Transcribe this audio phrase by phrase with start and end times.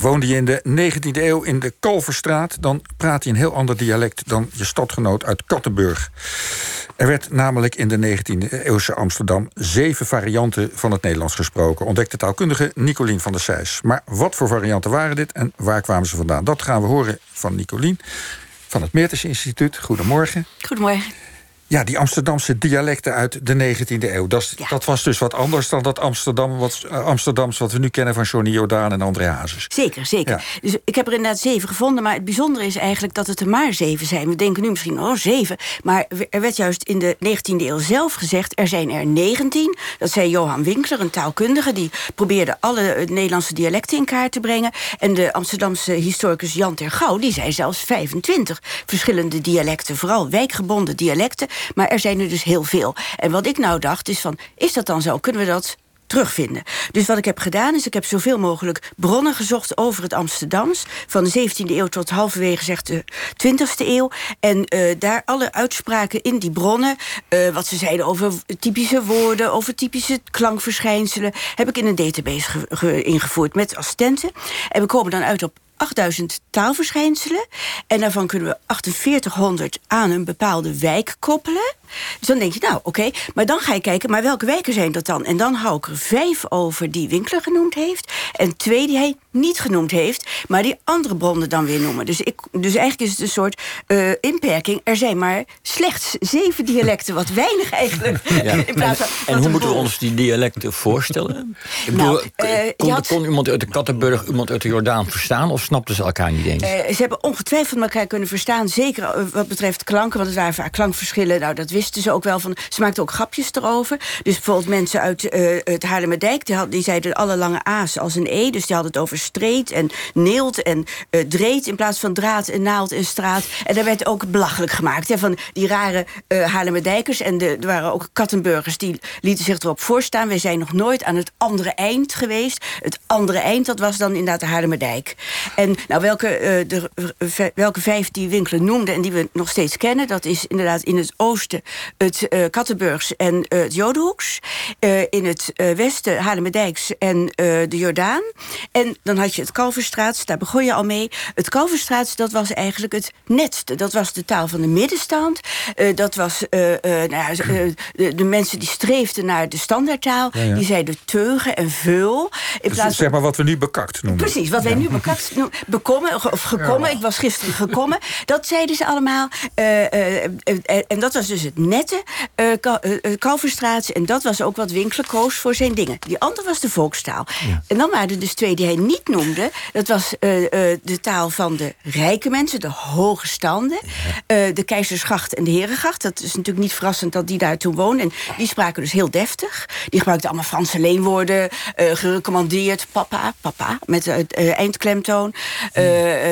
[0.00, 2.62] Woonde je in de 19e eeuw in de Kalverstraat...
[2.62, 6.10] dan praat je een heel ander dialect dan je stadgenoot uit Kattenburg.
[6.96, 9.48] Er werd namelijk in de 19e eeuwse Amsterdam...
[9.54, 11.86] zeven varianten van het Nederlands gesproken...
[11.86, 13.80] ontdekte taalkundige Nicolien van der Sijs.
[13.82, 16.44] Maar wat voor varianten waren dit en waar kwamen ze vandaan?
[16.44, 17.98] Dat gaan we horen van Nicolien
[18.68, 19.78] van het Meertens Instituut.
[19.78, 20.46] Goedemorgen.
[20.60, 21.12] Goedemorgen.
[21.74, 24.26] Ja, die Amsterdamse dialecten uit de 19e eeuw.
[24.26, 27.88] Dat, dat was dus wat anders dan dat Amsterdam, wat, uh, Amsterdams wat we nu
[27.88, 29.66] kennen van Johnny Jordaan en André Hazes.
[29.68, 30.44] Zeker, zeker.
[30.60, 32.02] Dus ik heb er inderdaad zeven gevonden.
[32.02, 34.28] Maar het bijzondere is eigenlijk dat het er maar zeven zijn.
[34.28, 35.56] We denken nu misschien, oh, zeven.
[35.82, 38.58] Maar er werd juist in de 19e eeuw zelf gezegd...
[38.58, 39.76] er zijn er 19.
[39.98, 41.72] Dat zei Johan Winkler, een taalkundige...
[41.72, 44.72] die probeerde alle eh, Nederlandse dialecten in kaart te brengen.
[44.98, 47.18] En de Amsterdamse historicus Jan Tergouw...
[47.18, 49.96] die zei zelfs 25 verschillende dialecten.
[49.96, 51.48] Vooral wijkgebonden dialecten.
[51.74, 52.94] Maar er zijn er dus heel veel.
[53.16, 55.18] En wat ik nou dacht is van, is dat dan zo?
[55.18, 56.62] Kunnen we dat terugvinden.
[56.90, 60.84] Dus wat ik heb gedaan is, ik heb zoveel mogelijk bronnen gezocht over het Amsterdams.
[61.06, 63.04] Van de 17e eeuw tot halverwege zegt de
[63.46, 64.10] 20e eeuw.
[64.40, 66.96] En uh, daar alle uitspraken in die bronnen,
[67.28, 72.48] uh, wat ze zeiden over typische woorden, over typische klankverschijnselen, heb ik in een database
[73.02, 74.30] ingevoerd met assistenten.
[74.68, 77.46] En we komen dan uit op 8000 taalverschijnselen.
[77.86, 81.74] En daarvan kunnen we 4800 aan een bepaalde wijk koppelen.
[82.18, 82.88] Dus dan denk je, nou, oké.
[82.88, 83.14] Okay.
[83.34, 85.24] Maar dan ga je kijken, maar welke wijken zijn dat dan?
[85.24, 88.12] En dan hou ik er vijf over die Winkler genoemd heeft.
[88.32, 92.06] En twee die hij niet genoemd heeft, maar die andere bronnen dan weer noemen.
[92.06, 94.80] Dus, ik, dus eigenlijk is het een soort uh, inperking.
[94.84, 98.22] Er zijn maar slechts zeven dialecten, wat weinig eigenlijk.
[98.44, 98.52] Ja.
[98.52, 101.56] In plaats van, en, en hoe moeten we ons die dialecten voorstellen?
[101.86, 103.06] Ik bedoel, nou, uh, kon, had...
[103.06, 105.50] kon, iemand uit de Kattenburg iemand uit de Jordaan verstaan...
[105.50, 106.62] of snapten ze elkaar niet eens?
[106.62, 108.68] Uh, ze hebben ongetwijfeld elkaar kunnen verstaan.
[108.68, 111.40] Zeker wat betreft klanken, want het waren vaak klankverschillen.
[111.40, 112.56] Nou, dat wisten ze ook wel van.
[112.68, 113.96] Ze maakten ook grapjes erover.
[114.22, 115.22] Dus bijvoorbeeld mensen uit
[115.64, 116.46] het Haarlemmerdijk...
[116.46, 118.50] Die, had, die zeiden alle lange A's als een E.
[118.50, 121.66] Dus die hadden het over street en neelt en uh, dreed...
[121.66, 123.44] in plaats van draad en naald en straat.
[123.66, 127.20] En daar werd ook belachelijk gemaakt hè, van die rare uh, Haarlemmerdijkers.
[127.20, 130.28] En de, er waren ook Kattenburgers die lieten zich erop voorstaan.
[130.28, 132.64] Wij zijn nog nooit aan het andere eind geweest.
[132.80, 135.14] Het andere eind, dat was dan inderdaad de Haarlemmerdijk.
[135.56, 136.66] En nou, welke,
[137.54, 140.06] welke vijf die Winkelen noemde en die we nog steeds kennen...
[140.06, 141.62] dat is inderdaad in het oosten
[141.98, 144.38] het uh, Kattenburgs en uh, het Jodenhoeks.
[144.80, 147.26] Uh, in het westen Haarlemmerdijks en
[147.68, 148.22] de Jordaan.
[148.72, 151.10] En dan had je het Kalverstraat, daar begon je al mee.
[151.34, 153.74] Het Kalverstraat, dat was eigenlijk het netste.
[153.74, 155.40] Dat was de taal van de middenstand.
[155.94, 157.34] dat was nou ja,
[157.92, 160.30] de, de, mensen die streefden naar de standaardtaal.
[160.32, 160.54] Ja, ja.
[160.54, 162.30] Die zeiden teugen en veul.
[162.60, 164.22] In dus plaats zeg maar wat we nu bekakt noemen.
[164.22, 165.52] Precies, wat wij nu bekakt noemen.
[165.66, 166.90] Bekommen, of gekommen.
[166.90, 167.98] Ik was gisteren gekommen.
[168.24, 169.28] Dat zeiden ze allemaal.
[170.86, 172.02] en dat was dus het nette
[172.36, 173.88] uh, Kalverstraat.
[173.88, 175.96] En dat was ook wat Winkler koos voor zijn dingen.
[176.06, 177.26] Die andere was de volkstaal.
[177.48, 177.62] Ja.
[177.68, 179.50] En dan waren er dus twee die hij niet noemde.
[179.72, 180.18] Dat was uh,
[180.82, 183.78] de taal van de rijke mensen, de hoge standen.
[184.26, 184.52] Ja.
[184.52, 186.02] de Keizersgracht en de Herengracht.
[186.02, 188.00] Dat is natuurlijk niet verrassend dat die daar toen woonden.
[188.00, 189.68] En die spraken dus heel deftig.
[189.88, 191.48] Die gebruikten allemaal Franse leenwoorden.
[191.76, 195.34] gerecommandeerd, papa, papa, met het eindklemtoon.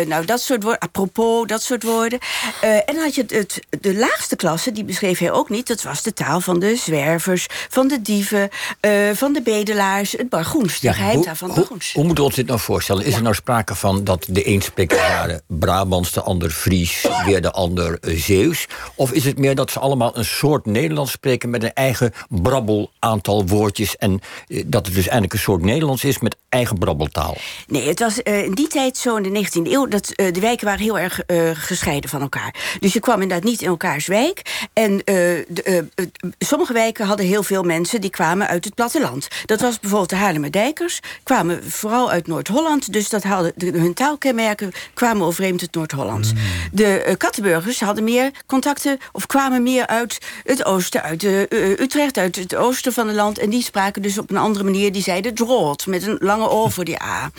[0.07, 0.81] nou, dat soort woorden.
[0.81, 2.19] Apropos, dat soort woorden.
[2.61, 5.67] en dan had je het, het, de laagste klasse, die beschreef hij ook niet.
[5.67, 8.49] Dat was de taal van de zwervers, van de dieven,
[8.81, 10.13] uh, van de bedelaars.
[10.13, 11.93] Het bargoens, de ja, van bargoens.
[11.93, 13.05] Hoe, moeten we ons dit nou voorstellen?
[13.05, 13.17] Is ja.
[13.17, 17.51] er nou sprake van dat de een spreekt waren Brabants, de ander Fries, weer de
[17.51, 18.67] ander uh, Zeeuws?
[18.95, 22.91] Of is het meer dat ze allemaal een soort Nederlands spreken met een eigen brabbel
[22.99, 27.37] aantal woordjes en uh, dat het dus eigenlijk een soort Nederlands is met eigen brabbeltaal?
[27.67, 30.81] Nee, het was in die tijd zo in de 19e eeuw dat de wijken waren
[30.81, 31.21] heel erg
[31.53, 32.55] gescheiden van elkaar.
[32.81, 34.43] Dus je kwam inderdaad niet in elkaars wijk.
[34.73, 36.07] En de, uh,
[36.39, 39.29] sommige wijken hadden heel veel mensen die kwamen uit het platteland.
[39.45, 42.93] Dat was bijvoorbeeld de Haarlemmerdijkers, kwamen vooral uit Noord-Holland.
[42.93, 46.35] Dus dat hadden, de, hun taalkenmerken kwamen overeen uit Noord-Holland.
[46.35, 46.41] Mm.
[46.73, 52.37] De uh, Kattenburgers hadden meer contacten of kwamen meer uit het oosten, uit Utrecht, uit
[52.37, 53.39] het oosten van het land.
[53.39, 56.69] En die spraken dus op een andere manier, die zeiden droot, met een lange O
[56.69, 57.31] voor die A.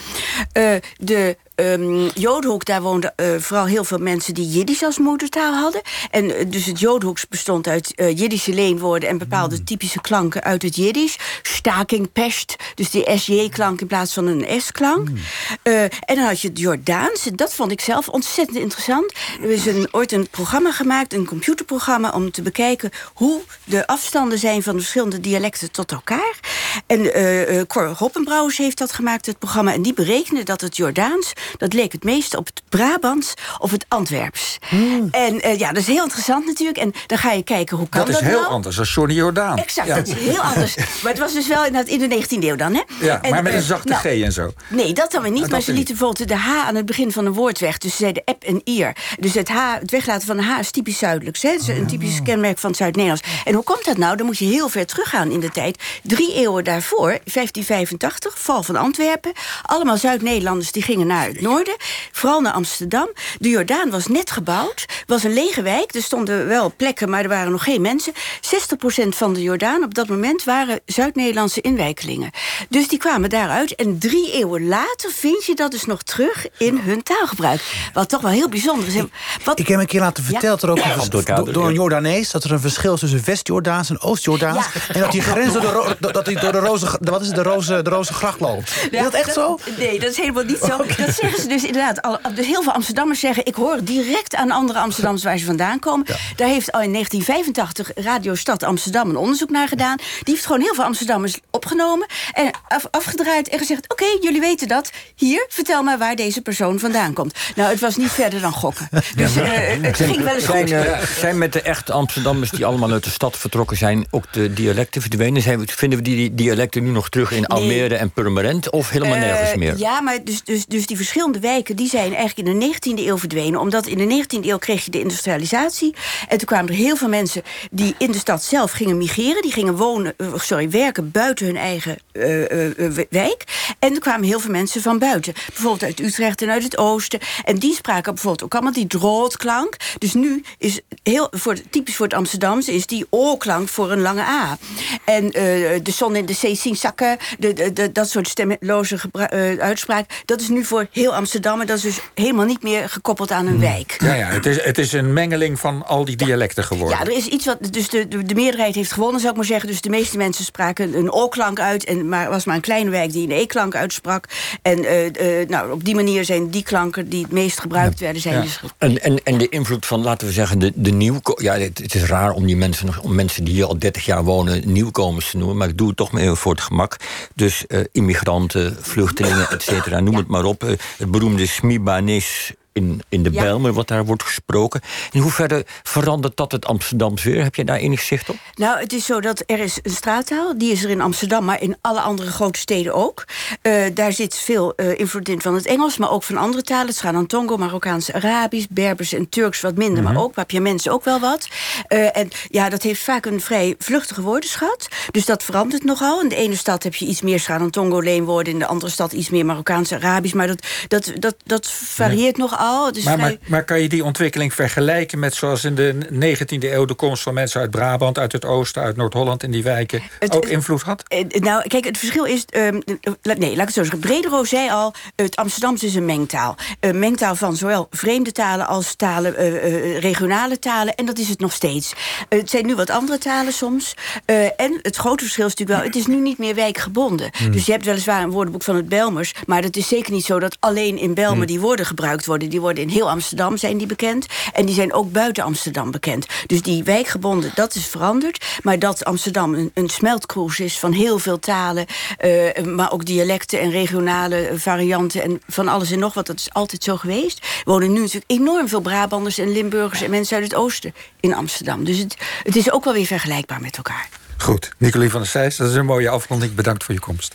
[0.98, 5.82] de um, Joodhoek, daar woonden uh, vooral heel veel mensen die Jiddisch als moedertaal hadden.
[6.12, 9.64] En uh, dus het Joodhoeks bestond uit uh, Jiddische leenwoorden en bepaalde mm.
[9.64, 11.18] typische klanken uit het Jiddisch.
[11.42, 15.10] Staking, pest, dus die SJ-klank in plaats van een S-klank.
[15.10, 15.18] Mm.
[15.64, 19.14] en dan had je het Jordaans, en dat vond ik zelf ontzettend interessant.
[19.42, 24.38] Er is een, ooit een programma gemaakt, een computerprogramma, om te bekijken hoe de afstanden
[24.38, 26.40] zijn van de verschillende dialecten tot elkaar.
[26.88, 31.74] En Cor Hoppenbrouwers heeft dat gemaakt, het programma, en die berekende dat het Jordaans dat
[31.74, 34.58] leek het meeste op het Brabants of het Antwerps.
[35.12, 36.78] En eh, ja, dat is heel interessant natuurlijk.
[36.78, 38.52] En dan ga je kijken hoe kan Dat dat, is heel nou?
[38.54, 39.58] anders dan Johnny Jordaan.
[39.58, 39.96] Exact, Ja.
[39.96, 40.76] dat is heel anders.
[41.04, 42.82] Maar het was dus wel inderdaad in de 19e eeuw dan, hè?
[43.00, 44.54] Ja, En, maar met een zachte nou, G en zo.
[44.68, 45.44] Nee, dat dan weer niet.
[45.44, 47.78] Ah, maar ze lieten bijvoorbeeld de H aan het begin van een woord weg.
[47.78, 48.96] Dus ze zeiden ep en ier.
[49.20, 51.42] Dus het, H, het weglaten van de H is typisch zuidelijks.
[51.42, 51.50] Hè?
[51.50, 52.24] Is een typisch Oh.
[52.26, 53.28] kenmerk van het Zuid-Nederlands.
[53.46, 54.18] En hoe komt dat nou?
[54.18, 55.84] Dan moet je heel ver teruggaan in de tijd.
[56.04, 59.32] Drie eeuwen daarvoor, 1585, val van Antwerpen.
[59.62, 61.76] Allemaal Zuid-Nederlanders die gingen naar het noorden.
[62.12, 63.10] Vooral naar Amsterdam.
[63.40, 64.86] De Jordaan was net gebouwd.
[65.06, 65.96] was een lege wijk.
[65.96, 68.14] Er stonden wel plekken, maar er waren nog geen mensen.
[69.06, 72.32] 60% van de Jordaan op dat moment waren Zuid-Nederlandse inwijkelingen.
[72.70, 73.76] Dus die kwamen daaruit.
[73.76, 77.62] En drie eeuwen later vind je dat dus nog terug in hun taalgebruik.
[77.94, 79.02] Wat toch wel heel bijzonder is.
[79.44, 81.76] Wat, Ik heb een keer laten verteld er ook een door, door een ja.
[81.76, 84.66] Jordanees dat er een verschil is tussen West-Jordaans en Oost-Jordaans.
[84.74, 84.94] Ja.
[84.94, 87.44] En dat die grens door de, dat die door de roze, wat is het, de
[87.44, 88.72] roze, de roze gracht loopt.
[88.92, 89.60] Is dat echt zo?
[89.78, 90.78] Nee, dat is helemaal niet zo.
[90.78, 92.02] Dat zeggen ze dus inderdaad.
[92.02, 93.46] Al, dus heel veel Amsterdammers zeggen...
[93.46, 96.06] ik hoor direct aan andere Amsterdammers waar ze vandaan komen.
[96.36, 99.98] Daar heeft al in 1985 Radio Stad Amsterdam een onderzoek naar gedaan.
[99.98, 102.08] Die heeft gewoon heel veel Amsterdammers opgenomen...
[102.34, 103.92] en af, afgedraaid en gezegd...
[103.92, 104.90] oké, jullie weten dat.
[105.16, 107.36] Hier, vertel maar waar deze persoon vandaan komt.
[107.56, 108.90] Nou, het was niet verder dan gokken.
[109.16, 109.50] Dus eh,
[109.82, 110.72] het ging wel eens Zijn, goed.
[110.72, 114.08] eh, zijn met de echte Amsterdammers die allemaal uit de stad vertrokken zijn...
[114.10, 115.42] ook de dialecten verdwenen?
[115.42, 118.70] Zijn, we- vinden we die dialecten nu nog terug in Almere en Purmerend...
[118.70, 119.78] of helemaal nergens Eh, meer?
[119.78, 123.18] Ja, maar dus, dus, dus die verschillende wijken die zijn eigenlijk in de 19e eeuw
[123.18, 123.60] verdwenen.
[123.60, 125.96] Omdat in de 19e eeuw kreeg je de industrialisatie.
[126.28, 129.42] En toen kwamen er heel veel mensen die in de stad zelf gingen migreren.
[129.42, 133.44] Die gingen wonen, eh, sorry, werken buiten hun eigen eh, wijk.
[133.80, 135.34] En er kwamen heel veel mensen van buiten.
[135.34, 137.20] Bijvoorbeeld uit Utrecht en uit het oosten.
[137.44, 139.76] En die spraken bijvoorbeeld ook allemaal die drootklank.
[139.98, 144.22] Dus nu is heel, voor, typisch voor het Amsterdamse is die O-klank voor een lange
[144.22, 144.58] A.
[145.06, 149.30] En de zon in de zee zien zakken, de, de, de- dat soort stemloze gebra-
[149.30, 150.22] eh, uitspraak.
[150.26, 151.62] Dat is nu voor heel Amsterdam.
[151.62, 153.96] En dat is dus helemaal niet meer gekoppeld aan een wijk.
[154.00, 156.98] Ja, ja het, is, het is een mengeling van al die dialecten geworden.
[156.98, 157.58] Ja, er is iets wat.
[157.72, 159.70] Dus de, de, de meerderheid heeft gewonnen, zou ik maar zeggen.
[159.70, 161.84] Dus de meeste mensen spraken een O-klank uit.
[161.84, 164.26] En maar was maar een kleine wijk die een E-klank uitsprak.
[164.62, 168.22] En eh, eh, nou, op die manier zijn die klanken die het meest gebruikt werden,
[168.22, 168.42] zijn Ja.
[168.42, 171.34] dus En, en, en de invloed van, laten we zeggen, de, de nieuwko...
[171.38, 174.06] Ja, het, het is raar om die mensen, nog- om mensen die hier al 30
[174.06, 174.62] jaar wonen...
[174.72, 176.98] nieuwkomers te noemen, maar ik doe het toch maar even voor het gemak.
[177.36, 180.64] Dus eh, immigranten, vluchtelingen, et cetera, noem het maar op.
[180.64, 183.42] Eh, het beroemde Smibanis in, in de Ja.
[183.42, 184.82] Bijlmer, wat daar wordt gesproken.
[185.12, 187.44] In hoeverre verandert dat het Amsterdams weer?
[187.44, 188.36] Heb je daar enig zicht op?
[188.56, 190.58] Nou, het is zo dat er is een straattaal.
[190.58, 193.26] Die is er in Amsterdam, maar in alle andere grote steden ook.
[193.62, 196.88] Eh, daar zit veel eh, invloed in van het Engels, maar ook van andere talen.
[196.88, 201.04] Het gaat aan Tongo, Marokkaans, Arabisch, Berbers en Turks wat minder, maar ook mensen ook
[201.04, 201.48] wel wat.
[201.88, 204.88] Eh, en ja, dat heeft vaak een vrij vluchtige woordenschat.
[205.12, 206.22] Dus dat verandert nogal.
[206.22, 209.12] In de ene stad heb je iets meer Sgaan Tongo leenwoorden, in de andere stad
[209.12, 210.34] iets meer Marokkaans, Arabisch.
[210.34, 212.63] Maar dat, dat, dat, dat varieert nogal.
[212.64, 213.30] Het is Maar, vrij...
[213.30, 217.24] maar, maar kan je die ontwikkeling vergelijken met zoals in de 19e eeuw de komst
[217.24, 220.82] van mensen uit Brabant, uit het oosten, uit Noord-Holland in die wijken Het- ook invloed
[220.82, 221.04] had?
[221.08, 222.46] Eh, nou, kijk, het verschil is.
[223.22, 224.00] la- nee, laat ik het zo zeggen.
[224.00, 226.56] Bredero zei al: het Amsterdamse is een mengtaal.
[226.80, 230.96] Een mengtaal van zowel vreemde talen als talen, eh, eh, regionale talen.
[230.96, 231.94] En dat is het nog steeds.
[232.30, 233.94] Het zijn nu wat andere talen soms.
[234.58, 237.32] En het grote verschil is natuurlijk wel: het is nu niet meer wijkgebonden.
[237.52, 239.34] Dus je hebt weliswaar een woordenboek van het Belmers.
[239.46, 242.50] Maar het is zeker niet zo dat alleen in Belmer die woorden gebruikt worden.
[242.54, 244.26] Die worden in heel Amsterdam zijn die bekend.
[244.54, 246.26] En die zijn ook buiten Amsterdam bekend.
[246.46, 248.46] Dus die wijkgebonden, dat is veranderd.
[248.64, 251.86] Maar dat Amsterdam een, een smeltkroes is van heel veel talen.
[252.18, 255.24] eh, maar ook dialecten en regionale varianten.
[255.24, 256.28] En van alles en nog wat.
[256.28, 257.40] Dat is altijd zo geweest.
[257.40, 261.34] Er wonen nu natuurlijk enorm veel Brabanders en Limburgers en mensen uit het oosten in
[261.34, 261.84] Amsterdam.
[261.84, 264.10] Dus het, het is ook wel weer vergelijkbaar met elkaar.
[264.38, 266.56] Goed, Nicolie van der Sijs, dat is een mooie afronding.
[266.56, 267.32] Bedankt voor je komst.